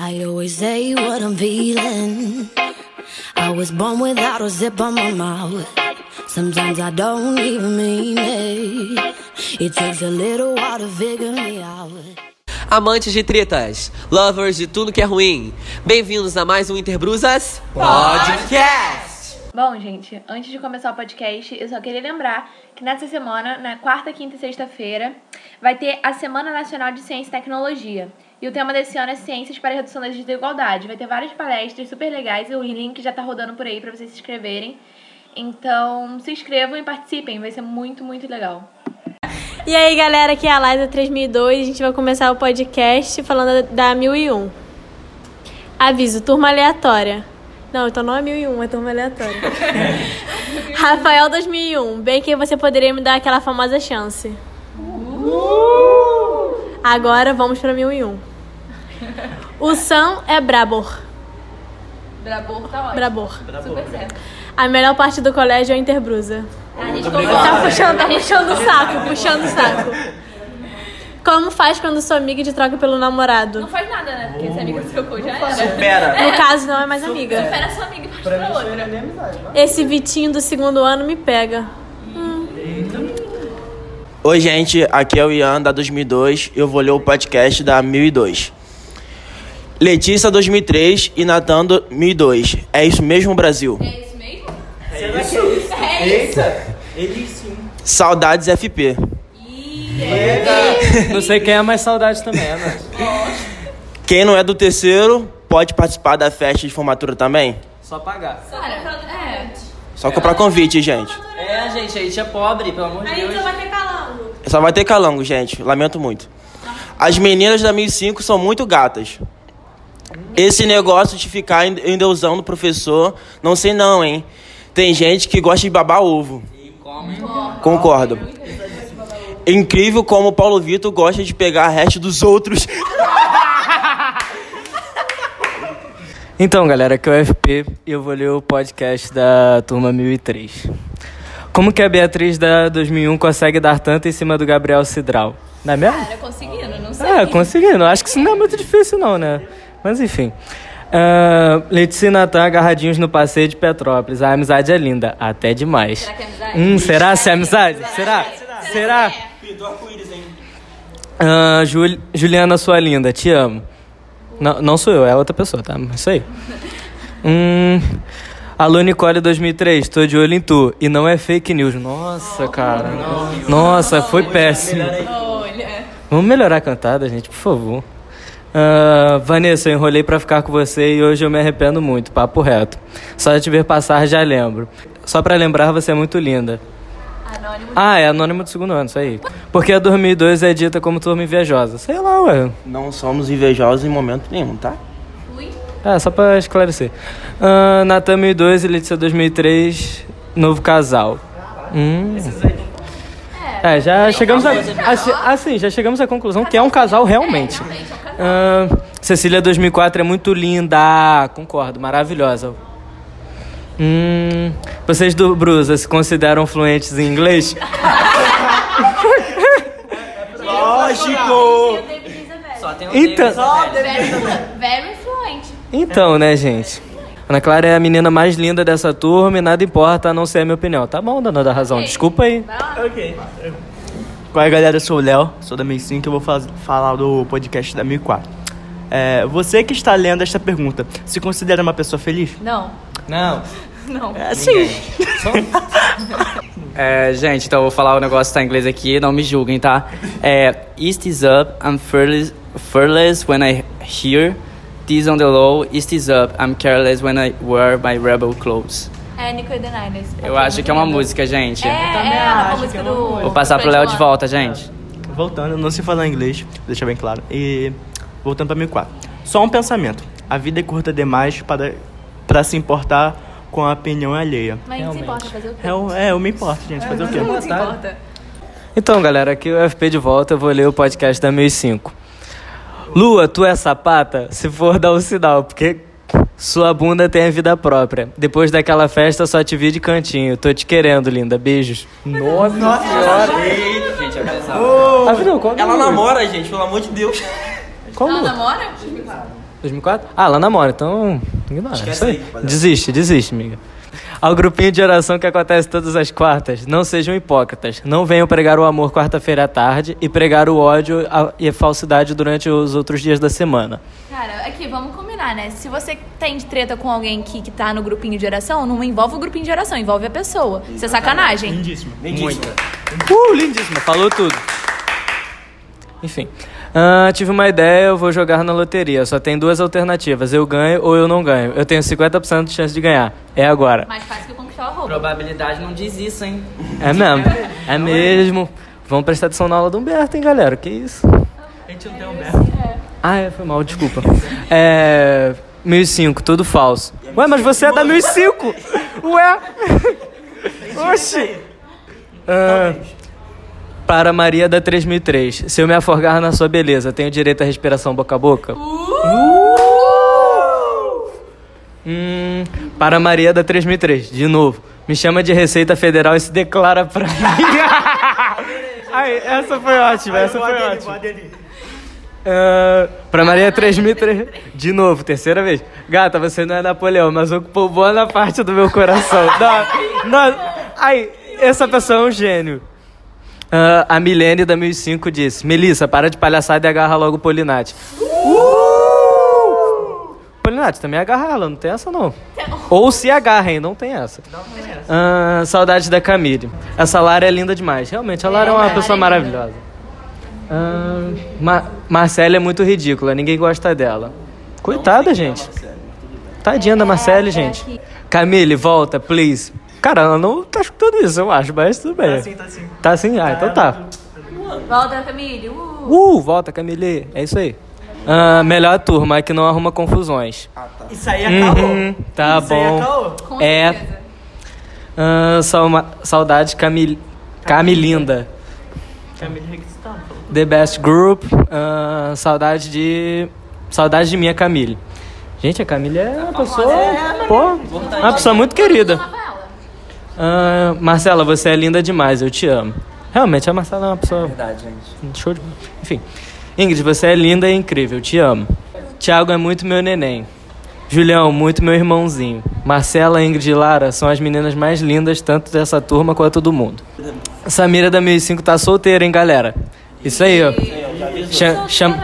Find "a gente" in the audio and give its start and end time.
41.62-41.82, 66.78-67.10, 111.98-112.18, 341.06-341.88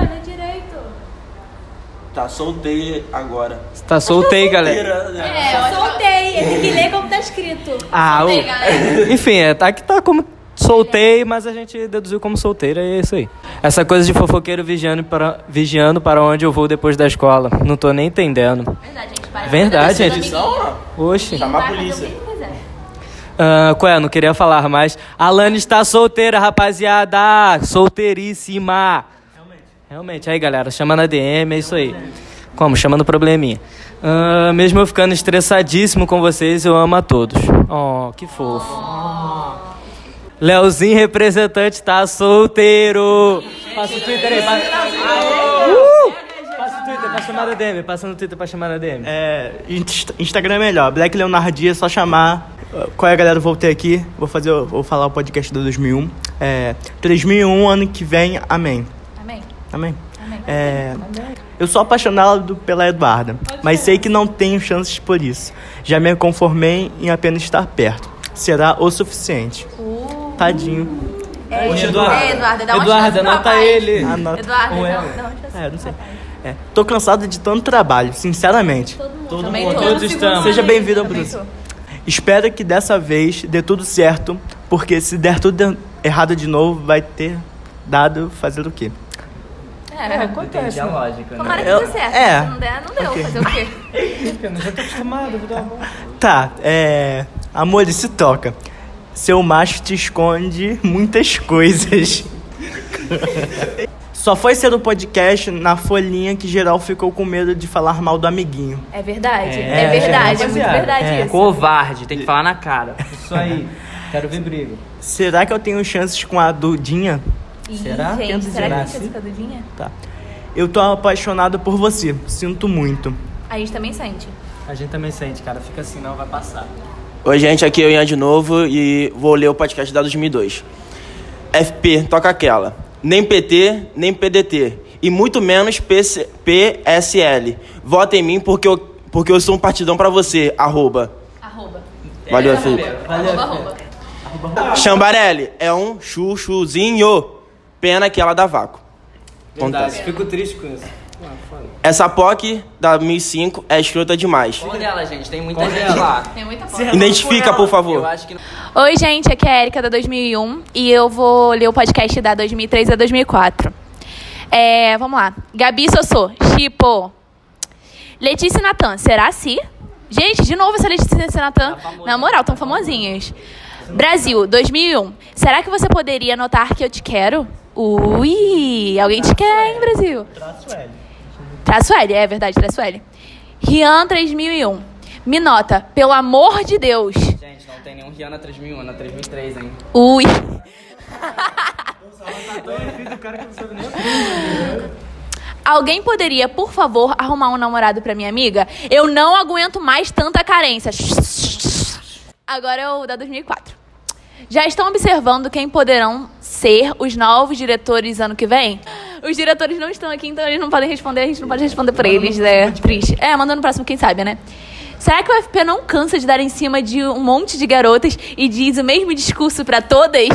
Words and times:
Tá, 2.14 2.28
soltei 2.28 3.04
agora. 3.12 3.60
Tá 3.88 3.98
solteira, 4.00 4.52
galera. 4.52 5.12
É, 5.18 5.56
eu 5.70 5.74
soltei. 5.76 6.60
Que 6.60 6.70
ler 6.70 6.90
como 6.90 7.08
tá 7.08 7.18
escrito. 7.18 7.76
Ah, 7.90 8.18
Soltei, 8.20 8.40
o- 8.40 8.46
galera. 8.46 9.12
Enfim, 9.12 9.34
é, 9.36 9.52
tá 9.54 9.72
que 9.72 9.82
tá 9.82 10.00
como 10.00 10.24
soltei, 10.54 11.24
mas 11.24 11.44
a 11.46 11.52
gente 11.52 11.88
deduziu 11.88 12.20
como 12.20 12.36
solteira 12.36 12.80
e 12.80 12.98
é 12.98 13.00
isso 13.00 13.16
aí. 13.16 13.28
Essa 13.62 13.84
coisa 13.84 14.06
de 14.06 14.12
fofoqueiro 14.12 14.62
vigiando 14.62 15.02
para, 15.02 15.40
vigiando 15.48 16.00
para 16.00 16.22
onde 16.22 16.44
eu 16.46 16.52
vou 16.52 16.68
depois 16.68 16.96
da 16.96 17.06
escola. 17.06 17.50
Não 17.64 17.76
tô 17.76 17.92
nem 17.92 18.06
entendendo. 18.06 18.76
Verdade, 18.80 19.08
gente. 19.08 19.28
Para 19.28 19.46
Verdade, 19.48 19.94
gente. 19.98 20.32
Oxe. 20.96 21.36
Chamar 21.36 21.64
a 21.64 21.66
polícia. 21.68 22.08
qual 23.78 23.90
é? 23.92 23.98
Não 23.98 24.08
queria 24.08 24.32
falar, 24.32 24.68
mas 24.68 24.96
a 25.18 25.30
Lani 25.30 25.56
está 25.56 25.84
solteira, 25.84 26.38
rapaziada! 26.38 27.58
Solteiríssima! 27.64 29.04
Realmente. 29.88 30.28
Aí, 30.30 30.38
galera, 30.38 30.70
chama 30.70 30.96
na 30.96 31.06
DM, 31.06 31.54
é 31.54 31.58
isso 31.58 31.74
aí. 31.74 31.94
Como? 32.56 32.76
Chamando 32.76 33.04
probleminha. 33.04 33.60
Ah, 34.02 34.52
mesmo 34.52 34.78
eu 34.80 34.86
ficando 34.86 35.12
estressadíssimo 35.14 36.06
com 36.06 36.20
vocês, 36.20 36.64
eu 36.64 36.76
amo 36.76 36.94
a 36.96 37.02
todos. 37.02 37.40
Oh, 37.68 38.12
que 38.12 38.26
fofo. 38.26 39.64
Leozinho, 40.40 40.96
representante, 40.98 41.82
tá 41.82 42.06
solteiro! 42.06 43.42
Passa 43.74 43.94
o 43.94 44.00
Twitter 44.00 44.32
aí, 44.32 44.42
passa... 44.42 44.64
Uh! 45.70 46.12
Passa 46.56 46.80
o 46.82 46.84
Twitter 46.84 47.10
pra 47.10 47.22
chamar 47.22 47.46
na 47.46 47.54
DM, 47.54 47.82
passa 47.82 48.06
no 48.08 48.14
Twitter 48.14 48.36
pra 48.36 48.46
chamar 48.46 48.68
na 48.68 48.78
DM. 48.78 49.04
É, 49.06 49.52
Inst- 49.68 50.12
Instagram 50.18 50.56
é 50.56 50.58
melhor. 50.58 50.90
Black 50.92 51.16
Leonardo 51.16 51.52
Dias, 51.52 51.78
só 51.78 51.88
chamar. 51.88 52.50
Uh, 52.72 52.90
Qual 52.96 53.10
é, 53.10 53.16
galera? 53.16 53.38
Voltei 53.40 53.70
aqui. 53.70 54.04
Vou 54.18 54.28
fazer, 54.28 54.52
vou 54.64 54.82
falar 54.82 55.06
o 55.06 55.10
podcast 55.10 55.52
do 55.52 55.62
2001. 55.62 56.10
É, 56.40 56.74
2001, 57.00 57.68
ano 57.68 57.86
que 57.88 58.04
vem, 58.04 58.38
amém. 58.48 58.86
Amém. 59.74 59.94
Amém. 60.24 60.38
Amém. 60.38 60.44
É, 60.46 60.94
eu 61.58 61.66
sou 61.66 61.82
apaixonado 61.82 62.56
pela 62.56 62.88
Eduarda, 62.88 63.36
mas 63.62 63.80
sei 63.80 63.98
que 63.98 64.08
não 64.08 64.26
tenho 64.26 64.60
chances 64.60 64.98
por 64.98 65.22
isso. 65.22 65.52
Já 65.82 66.00
me 66.00 66.14
conformei 66.16 66.90
em 67.00 67.10
apenas 67.10 67.42
estar 67.42 67.66
perto. 67.66 68.08
Será 68.34 68.76
o 68.78 68.90
suficiente. 68.90 69.66
Tadinho. 70.36 70.88
É, 71.50 71.68
Poxa, 71.68 71.86
Eduarda. 71.86 72.24
É, 72.24 72.32
Eduarda, 72.32 72.66
dá 72.66 72.74
uma 72.74 72.84
Eduarda, 72.84 73.06
chance 73.06 73.18
anota 73.20 73.54
ele. 73.54 74.04
Anota. 74.04 74.40
Eduarda, 74.40 74.74
Ou 74.74 74.86
ela. 74.86 75.34
É, 75.54 75.70
não 75.70 75.78
sei. 75.78 75.92
É, 76.44 76.54
tô 76.74 76.84
cansado 76.84 77.26
de 77.26 77.38
tanto 77.38 77.62
trabalho, 77.62 78.12
sinceramente. 78.12 78.98
Também 79.28 79.66
mundo, 79.66 79.76
tô. 79.76 79.82
todos 79.82 80.02
estamos. 80.02 80.42
Seja 80.44 80.62
bem-vindo 80.62 81.00
ao 81.00 81.06
Bruce. 81.06 81.38
Espero 82.06 82.52
que 82.52 82.62
dessa 82.62 82.98
vez 82.98 83.44
dê 83.44 83.62
tudo 83.62 83.84
certo, 83.84 84.38
porque 84.68 85.00
se 85.00 85.16
der 85.16 85.40
tudo 85.40 85.76
errado 86.02 86.36
de 86.36 86.46
novo, 86.46 86.84
vai 86.84 87.00
ter 87.00 87.38
dado 87.86 88.30
fazer 88.40 88.66
o 88.66 88.70
quê? 88.70 88.90
É, 89.96 90.24
Entendi 90.24 90.80
a 90.80 90.84
lógica, 90.86 91.30
né? 91.30 91.36
tomara 91.36 91.62
que 91.62 91.68
Eu- 91.68 91.78
dê 91.80 91.86
certo. 91.86 92.14
é. 92.16 92.40
Se 92.42 92.46
não 92.48 92.58
der, 92.58 92.82
não 92.86 92.94
deu. 92.94 93.10
Ok. 93.10 93.22
Fazer 93.24 93.38
o 93.38 93.44
quê? 93.44 93.66
já 94.62 94.72
tô 94.72 94.80
acostumado, 94.80 95.38
vou 95.38 95.48
dar 95.48 95.62
uma 95.62 95.86
Tá, 96.18 96.50
é. 96.62 97.26
Amor, 97.52 97.86
se 97.86 98.08
toca. 98.08 98.54
Seu 99.14 99.40
macho 99.42 99.80
te 99.82 99.94
esconde 99.94 100.78
muitas 100.82 101.38
coisas. 101.38 102.24
Só 104.12 104.34
foi 104.34 104.54
ser 104.54 104.72
o 104.72 104.80
podcast 104.80 105.50
na 105.50 105.76
folhinha 105.76 106.34
que 106.34 106.48
geral 106.48 106.78
ficou 106.80 107.12
com 107.12 107.24
medo 107.26 107.54
de 107.54 107.66
falar 107.66 108.00
mal 108.00 108.16
do 108.16 108.26
amiguinho. 108.26 108.82
É 108.92 109.02
verdade. 109.02 109.58
É, 109.60 109.84
É, 109.84 109.90
verdade. 110.00 110.42
É 110.42 110.46
muito 110.46 110.58
rapaziada. 110.58 110.72
verdade 110.72 111.08
É. 111.08 111.20
isso. 111.20 111.28
Covarde, 111.28 112.06
tem 112.08 112.18
que 112.18 112.24
falar 112.24 112.42
na 112.42 112.54
cara. 112.54 112.96
Isso 113.12 113.34
aí. 113.34 113.68
Quero 114.10 114.28
ver 114.28 114.40
briga. 114.40 114.74
Será 115.00 115.44
que 115.44 115.52
eu 115.52 115.58
tenho 115.58 115.84
chances 115.84 116.24
com 116.24 116.40
a 116.40 116.50
Dudinha? 116.52 117.20
Ih, 117.68 117.76
Será? 117.78 118.14
Gente, 118.16 118.28
Tento 118.28 118.42
será 118.52 118.66
que 118.68 118.72
assim. 118.74 119.00
fica 119.00 119.20
dudinha? 119.20 119.62
Tá. 119.76 119.90
Eu 120.54 120.68
tô 120.68 120.80
apaixonado 120.80 121.58
por 121.58 121.76
você. 121.76 122.14
Sinto 122.26 122.68
muito. 122.68 123.12
A 123.48 123.58
gente 123.58 123.72
também 123.72 123.92
sente. 123.92 124.28
A 124.68 124.74
gente 124.74 124.90
também 124.90 125.10
sente, 125.10 125.42
cara. 125.42 125.60
Fica 125.60 125.80
assim, 125.80 126.00
não 126.00 126.14
vai 126.14 126.26
passar. 126.26 126.66
Oi, 127.24 127.38
gente, 127.38 127.64
aqui 127.64 127.82
é 127.82 127.86
o 127.86 127.90
Ian 127.90 128.04
de 128.04 128.16
novo 128.16 128.66
e 128.66 129.12
vou 129.16 129.34
ler 129.34 129.48
o 129.48 129.54
podcast 129.54 129.92
da 129.92 130.00
2002. 130.02 130.62
FP, 131.52 132.02
toca 132.08 132.28
aquela. 132.28 132.76
Nem 133.02 133.22
PT, 133.24 133.86
nem 133.96 134.12
PDT. 134.12 134.78
e 135.02 135.10
muito 135.10 135.40
menos 135.40 135.78
PC 135.80 136.28
PSL. 136.44 137.56
Vota 137.82 138.16
em 138.16 138.22
mim 138.22 138.40
porque 138.40 138.66
eu, 138.68 138.76
porque 139.10 139.32
eu 139.32 139.40
sou 139.40 139.54
um 139.54 139.58
partidão 139.58 139.96
pra 139.96 140.08
você. 140.08 140.54
Arroba. 140.56 141.12
Arroba. 141.40 141.82
Valeu, 142.30 142.56
Felipe. 142.58 142.88
Arroba, 143.08 143.42
arroba. 143.42 144.76
Chambarelli 144.76 145.50
é 145.58 145.72
um 145.72 145.98
chuchuzinho. 146.00 147.33
Pena 147.84 148.08
que 148.08 148.18
ela 148.18 148.32
dá 148.32 148.46
vácuo. 148.46 148.80
Acontece. 149.54 150.02
Fico 150.04 150.24
triste 150.24 150.56
com 150.56 150.72
isso. 150.72 150.86
Essa 151.82 152.08
POC 152.08 152.64
da 152.80 152.96
1005 152.98 153.62
é 153.68 153.78
escrota 153.78 154.16
demais. 154.16 154.56
Qual 154.56 154.72
dela, 154.78 155.04
gente? 155.04 155.28
Tem 155.28 155.42
muita 155.42 155.68
gente 155.68 155.98
lá. 155.98 156.22
Tem 156.34 156.46
muita 156.46 156.66
foto. 156.66 156.82
Identifica, 156.82 157.52
por 157.52 157.68
favor. 157.68 157.96
Eu 157.96 158.06
acho 158.06 158.26
que 158.26 158.38
Oi, 158.74 158.96
gente, 158.96 159.30
aqui 159.30 159.46
é 159.46 159.50
a 159.50 159.62
Erika 159.64 159.82
da 159.82 159.90
2001 159.90 160.62
e 160.74 160.90
eu 160.90 161.10
vou 161.10 161.50
ler 161.50 161.68
o 161.68 161.74
podcast 161.74 162.18
da 162.22 162.34
2003 162.34 162.88
a 162.88 162.96
2004. 162.96 163.70
É, 164.50 164.96
vamos 164.96 165.20
lá. 165.20 165.34
Gabi 165.54 165.86
Sossô, 165.94 166.30
Chipo. 166.56 167.12
Letícia 168.18 168.60
e 168.60 168.62
Natan, 168.62 168.96
será 168.96 169.30
se? 169.30 169.60
Gente, 170.08 170.42
de 170.42 170.56
novo 170.56 170.76
essa 170.76 170.88
Letícia 170.88 171.16
e 171.22 171.36
Natan. 171.36 171.76
Na 172.06 172.16
moral, 172.16 172.42
tão 172.44 172.56
famosinhas. 172.56 173.34
Brasil, 173.90 174.46
2001. 174.46 175.12
Será 175.34 175.62
que 175.62 175.68
você 175.68 175.86
poderia 175.86 176.34
notar 176.34 176.74
que 176.74 176.82
eu 176.82 176.88
te 176.88 177.02
quero? 177.02 177.46
Ui, 177.76 178.98
alguém 179.00 179.20
te 179.20 179.34
quer, 179.34 179.66
hein, 179.66 179.80
Brasil? 179.80 180.24
Traço 180.32 180.74
L. 180.74 180.90
Traço 181.64 181.94
L, 181.94 182.14
é 182.14 182.26
verdade, 182.26 182.54
traço 182.54 182.80
L. 182.80 183.02
Rian 183.60 184.06
3001. 184.06 184.80
Me 185.26 185.40
nota, 185.40 185.80
pelo 185.94 186.12
amor 186.12 186.62
de 186.64 186.78
Deus. 186.78 187.14
Gente, 187.14 187.66
não 187.66 187.80
tem 187.82 187.96
nenhum 187.96 188.10
Rihanna 188.10 188.38
3001, 188.38 188.82
na 188.82 188.92
3003, 188.92 189.56
hein? 189.56 189.72
Ui. 189.92 190.24
Alguém 195.64 196.02
poderia, 196.02 196.48
por 196.48 196.70
favor, 196.70 197.14
arrumar 197.18 197.48
um 197.48 197.56
namorado 197.56 198.02
pra 198.02 198.14
minha 198.14 198.28
amiga? 198.28 198.68
Eu 198.90 199.08
não 199.08 199.34
aguento 199.34 199.80
mais 199.80 200.10
tanta 200.10 200.44
carência. 200.44 200.90
Agora 202.46 202.82
é 202.82 202.90
o 202.90 203.06
da 203.06 203.16
2004. 203.16 203.74
Já 204.50 204.66
estão 204.66 204.88
observando 204.88 205.48
quem 205.48 205.68
poderão 205.68 206.28
ser 206.54 206.92
os 206.98 207.16
novos 207.16 207.58
diretores 207.58 208.20
ano 208.20 208.34
que 208.36 208.46
vem? 208.46 208.80
Os 209.22 209.36
diretores 209.36 209.78
não 209.78 209.90
estão 209.90 210.10
aqui, 210.10 210.28
então 210.28 210.46
eles 210.46 210.60
não 210.60 210.70
podem 210.70 210.88
responder, 210.88 211.22
a 211.22 211.26
gente 211.26 211.40
não 211.40 211.48
pode 211.48 211.62
responder 211.62 211.92
por 211.92 212.06
eles, 212.06 212.38
né? 212.38 212.70
Triste. 212.70 213.16
É, 213.20 213.36
manda 213.36 213.54
no 213.54 213.60
próximo, 213.60 213.84
quem 213.84 213.96
sabe, 213.96 214.22
né? 214.24 214.38
Será 214.98 215.22
que 215.22 215.30
o 215.30 215.42
FP 215.42 215.64
não 215.64 215.82
cansa 215.82 216.18
de 216.18 216.26
dar 216.26 216.40
em 216.40 216.48
cima 216.48 216.80
de 216.80 217.04
um 217.04 217.20
monte 217.20 217.58
de 217.58 217.66
garotas 217.66 218.16
e 218.36 218.48
diz 218.48 218.78
o 218.78 218.84
mesmo 218.84 219.12
discurso 219.14 219.64
pra 219.64 219.82
todas? 219.82 220.28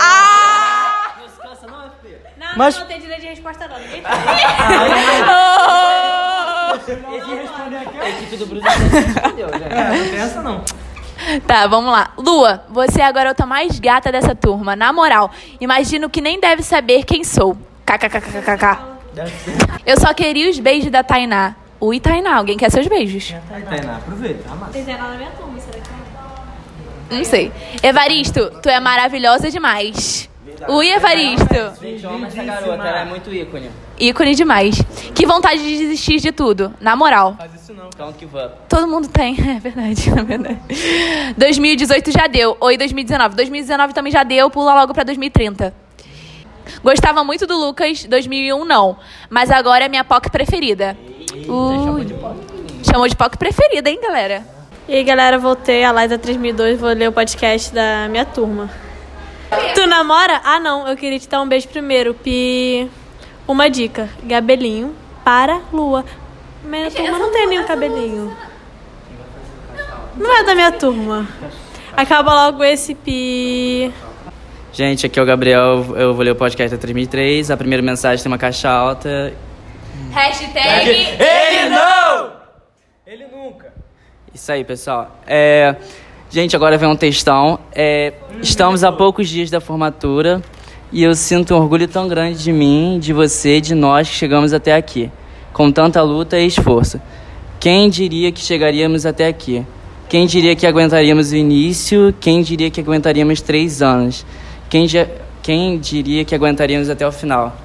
Ah! 0.00 1.12
Não, 2.38 2.46
Mas- 2.56 2.78
não 2.78 2.86
tem 2.86 2.98
direito 3.00 3.20
de 3.20 3.26
resposta 3.26 3.68
não. 3.68 3.78
Ninguém 3.78 4.02
A 8.00 8.08
equipe 8.08 8.36
do 8.36 8.46
Bruce 8.46 8.66
respondeu, 8.66 9.48
gente. 9.48 9.62
Não 10.02 10.10
tem 10.10 10.18
essa 10.20 10.42
não. 10.42 10.64
Tá, 11.46 11.66
vamos 11.66 11.92
lá. 11.92 12.12
Lua, 12.16 12.64
você 12.68 13.00
é 13.00 13.04
a 13.04 13.12
garota 13.12 13.44
mais 13.46 13.78
gata 13.78 14.10
dessa 14.12 14.34
turma. 14.34 14.76
Na 14.76 14.92
moral, 14.92 15.30
imagino 15.60 16.08
que 16.08 16.20
nem 16.20 16.40
deve 16.40 16.62
saber 16.62 17.04
quem 17.04 17.24
sou. 17.24 17.56
KKKKKK. 17.84 18.96
Eu 19.84 19.98
só 19.98 20.12
queria 20.12 20.50
os 20.50 20.58
beijos 20.58 20.90
da 20.90 21.02
Tainá. 21.02 21.54
Ui, 21.80 22.00
Tainá, 22.00 22.36
alguém 22.36 22.56
quer 22.56 22.70
seus 22.70 22.86
beijos? 22.86 23.34
Tainá, 23.68 23.96
aproveita. 23.96 24.50
Amassa. 24.50 24.72
Vocês 24.72 24.88
eram 24.88 25.08
na 25.08 25.16
minha 25.16 25.30
turma, 25.30 25.58
será 25.60 25.78
que 25.78 27.14
Não 27.14 27.24
sei. 27.24 27.52
Evaristo, 27.82 28.50
tu 28.62 28.68
é 28.68 28.80
maravilhosa 28.80 29.50
demais. 29.50 30.28
Ui, 30.68 30.88
Evaristo. 30.90 31.54
Gente, 31.80 32.02
eu 32.02 32.10
amo 32.10 32.26
essa 32.26 32.42
garota, 32.42 32.82
ela 32.82 33.00
é 33.00 33.04
muito 33.04 33.32
ícone. 33.32 33.70
Ícone 33.98 34.34
demais. 34.34 34.80
Que 35.14 35.26
vontade 35.26 35.62
de 35.62 35.78
desistir 35.78 36.18
de 36.18 36.32
tudo. 36.32 36.74
Na 36.80 36.96
moral. 36.96 37.36
Don't 37.74 38.18
give 38.18 38.36
up. 38.36 38.54
Todo 38.68 38.86
mundo 38.86 39.08
tem, 39.08 39.34
é 39.56 39.58
verdade, 39.58 40.10
na 40.10 40.22
verdade. 40.22 40.60
2018 41.36 42.12
já 42.12 42.26
deu. 42.26 42.56
Oi, 42.60 42.76
2019. 42.76 43.34
2019 43.34 43.92
também 43.92 44.12
já 44.12 44.22
deu, 44.22 44.48
pula 44.50 44.74
logo 44.74 44.94
pra 44.94 45.02
2030. 45.02 45.74
Gostava 46.82 47.24
muito 47.24 47.46
do 47.46 47.56
Lucas, 47.56 48.04
2001 48.04 48.64
não. 48.64 48.96
Mas 49.28 49.50
agora 49.50 49.84
é 49.84 49.88
minha 49.88 50.04
POC 50.04 50.30
preferida. 50.30 50.96
Ui. 51.48 52.06
Chamou 52.84 53.08
de 53.08 53.16
POC 53.16 53.36
preferida, 53.36 53.90
hein, 53.90 53.98
galera? 54.00 54.44
E 54.88 54.94
aí, 54.94 55.02
galera, 55.02 55.36
voltei. 55.36 55.82
A 55.82 55.92
Liza 55.92 56.18
3002, 56.18 56.78
vou 56.78 56.90
ler 56.90 57.08
o 57.08 57.12
podcast 57.12 57.74
da 57.74 58.06
minha 58.08 58.24
turma. 58.24 58.70
Tu 59.74 59.86
namora? 59.86 60.40
Ah, 60.44 60.60
não. 60.60 60.86
Eu 60.86 60.96
queria 60.96 61.18
te 61.18 61.28
dar 61.28 61.42
um 61.42 61.48
beijo 61.48 61.66
primeiro. 61.68 62.14
Pi... 62.14 62.88
Uma 63.48 63.68
dica. 63.68 64.08
Gabelinho 64.22 64.94
para 65.24 65.60
Lua. 65.72 66.04
Minha 66.64 66.90
turma 66.90 67.18
não 67.18 67.32
tem 67.32 67.46
nenhum 67.46 67.64
cabelinho. 67.64 68.36
Não 70.16 70.36
é 70.36 70.44
da 70.44 70.54
minha 70.54 70.72
turma. 70.72 71.28
Acaba 71.96 72.32
logo 72.32 72.64
esse 72.64 72.94
pi... 72.94 73.92
Gente, 74.72 75.06
aqui 75.06 75.18
é 75.18 75.22
o 75.22 75.26
Gabriel, 75.26 75.86
eu 75.96 76.12
vou 76.12 76.22
ler 76.22 76.32
o 76.32 76.36
podcast 76.36 76.76
da 76.76 76.80
3003. 76.80 77.50
A 77.50 77.56
primeira 77.56 77.82
mensagem 77.82 78.22
tem 78.22 78.30
uma 78.30 78.36
caixa 78.38 78.68
alta. 78.68 79.32
Hashtag... 80.10 80.90
Ele 81.18 81.70
não! 81.70 82.32
Ele 83.06 83.26
nunca. 83.26 83.72
Isso 84.34 84.52
aí, 84.52 84.64
pessoal. 84.64 85.18
É, 85.26 85.76
Gente, 86.28 86.56
agora 86.56 86.76
vem 86.76 86.88
um 86.88 86.96
textão. 86.96 87.58
É, 87.72 88.12
Estamos 88.42 88.82
a 88.82 88.90
poucos 88.90 89.28
dias 89.28 89.48
da 89.48 89.60
formatura 89.60 90.42
e 90.92 91.02
eu 91.02 91.14
sinto 91.14 91.54
um 91.54 91.58
orgulho 91.58 91.86
tão 91.86 92.08
grande 92.08 92.42
de 92.42 92.52
mim, 92.52 92.98
de 93.00 93.12
você, 93.12 93.60
de 93.60 93.74
nós 93.74 94.08
que 94.08 94.14
chegamos 94.14 94.52
até 94.52 94.74
aqui, 94.74 95.10
com 95.56 95.72
tanta 95.72 96.02
luta 96.02 96.38
e 96.38 96.46
esforço. 96.46 97.00
Quem 97.58 97.88
diria 97.88 98.30
que 98.30 98.40
chegaríamos 98.40 99.06
até 99.06 99.26
aqui? 99.26 99.64
Quem 100.06 100.26
diria 100.26 100.54
que 100.54 100.66
aguentaríamos 100.66 101.32
o 101.32 101.36
início? 101.36 102.14
Quem 102.20 102.42
diria 102.42 102.70
que 102.70 102.78
aguentaríamos 102.78 103.40
três 103.40 103.80
anos? 103.80 104.26
Quem, 104.68 104.86
já- 104.86 105.06
quem 105.42 105.78
diria 105.78 106.26
que 106.26 106.34
aguentaríamos 106.34 106.90
até 106.90 107.08
o 107.08 107.10
final? 107.10 107.56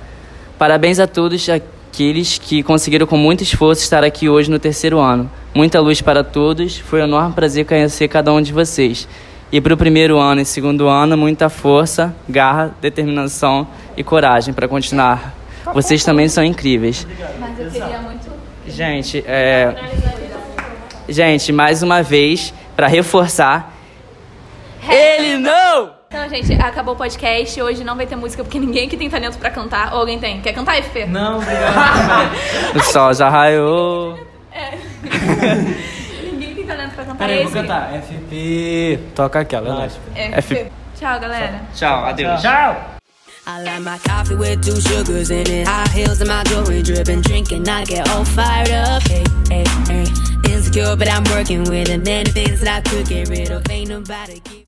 Parabéns 0.57 0.99
a 1.01 1.05
todos 1.05 1.49
aqueles 1.49 2.37
que 2.37 2.63
conseguiram 2.63 3.05
com 3.05 3.17
muito 3.17 3.43
esforço 3.43 3.81
estar 3.83 4.05
aqui 4.05 4.29
hoje 4.29 4.49
no 4.49 4.57
terceiro 4.57 4.97
ano. 4.97 5.29
Muita 5.53 5.81
luz 5.81 5.99
para 6.01 6.23
todos. 6.23 6.77
Foi 6.77 7.01
um 7.01 7.03
enorme 7.03 7.33
prazer 7.33 7.65
conhecer 7.65 8.07
cada 8.07 8.31
um 8.31 8.41
de 8.41 8.53
vocês. 8.53 9.05
E 9.51 9.59
para 9.59 9.73
o 9.73 9.77
primeiro 9.77 10.17
ano 10.17 10.39
e 10.39 10.45
segundo 10.45 10.87
ano, 10.87 11.17
muita 11.17 11.49
força, 11.49 12.15
garra, 12.29 12.73
determinação 12.81 13.67
e 13.97 14.03
coragem 14.03 14.53
para 14.53 14.65
continuar. 14.65 15.40
Vocês 15.73 16.03
também 16.03 16.27
são 16.27 16.43
incríveis. 16.43 17.07
Mas 17.39 17.59
eu 17.59 17.69
queria 17.69 17.99
muito... 17.99 18.31
Gente, 18.67 19.23
é... 19.27 19.73
Gente, 21.09 21.51
mais 21.51 21.83
uma 21.83 22.01
vez, 22.01 22.53
para 22.75 22.87
reforçar, 22.87 23.73
ele 24.87 25.37
não! 25.37 26.01
Então, 26.07 26.27
gente, 26.27 26.53
acabou 26.61 26.93
o 26.93 26.97
podcast. 26.97 27.61
Hoje 27.61 27.83
não 27.85 27.95
vai 27.95 28.05
ter 28.05 28.17
música 28.17 28.43
porque 28.43 28.59
ninguém 28.59 28.85
aqui 28.85 28.97
tem 28.97 29.09
talento 29.09 29.37
pra 29.37 29.49
cantar. 29.49 29.93
Ou 29.93 29.99
alguém 30.01 30.19
tem? 30.19 30.41
Quer 30.41 30.51
cantar, 30.51 30.75
FP? 30.83 31.05
Não, 31.05 31.37
obrigado. 31.39 32.35
O 32.75 32.79
sol 32.81 33.13
já 33.13 33.29
raiou. 33.29 34.19
Ninguém 36.31 36.53
tem 36.53 36.65
talento 36.65 36.95
pra 36.95 37.05
cantar. 37.05 37.17
Peraí, 37.17 37.39
é 37.39 37.43
vou 37.43 37.51
cantar. 37.53 37.93
FP. 37.93 38.99
Toca 39.15 39.39
aquela, 39.39 39.69
é 39.69 39.71
nóis. 39.71 39.99
FP. 40.43 40.71
Tchau, 40.99 41.19
galera. 41.19 41.61
Tchau, 41.73 42.05
adeus. 42.05 42.41
Tchau. 42.41 42.90
I 43.47 43.63
like 43.63 43.81
my 43.81 43.97
coffee 43.97 44.35
with 44.35 44.63
two 44.63 44.79
sugars 44.79 45.31
in 45.31 45.47
it. 45.47 45.67
High 45.67 45.87
heels 45.89 46.21
and 46.21 46.27
my 46.27 46.43
jewelry 46.43 46.83
dripping. 46.83 47.21
Drinking, 47.21 47.67
I 47.67 47.85
get 47.85 48.07
all 48.09 48.23
fired 48.23 48.69
up. 48.69 49.01
Hey, 49.07 49.23
hey, 49.49 49.63
hey. 49.87 50.05
Insecure, 50.51 50.95
but 50.95 51.09
I'm 51.09 51.23
working 51.25 51.63
with 51.63 51.89
it. 51.89 52.03
Many 52.05 52.29
things 52.29 52.61
that 52.61 52.85
I 52.85 52.89
could 52.89 53.07
get 53.07 53.29
rid 53.29 53.49
of. 53.49 53.67
Ain't 53.69 53.89
nobody 53.89 54.39
keep. 54.41 54.59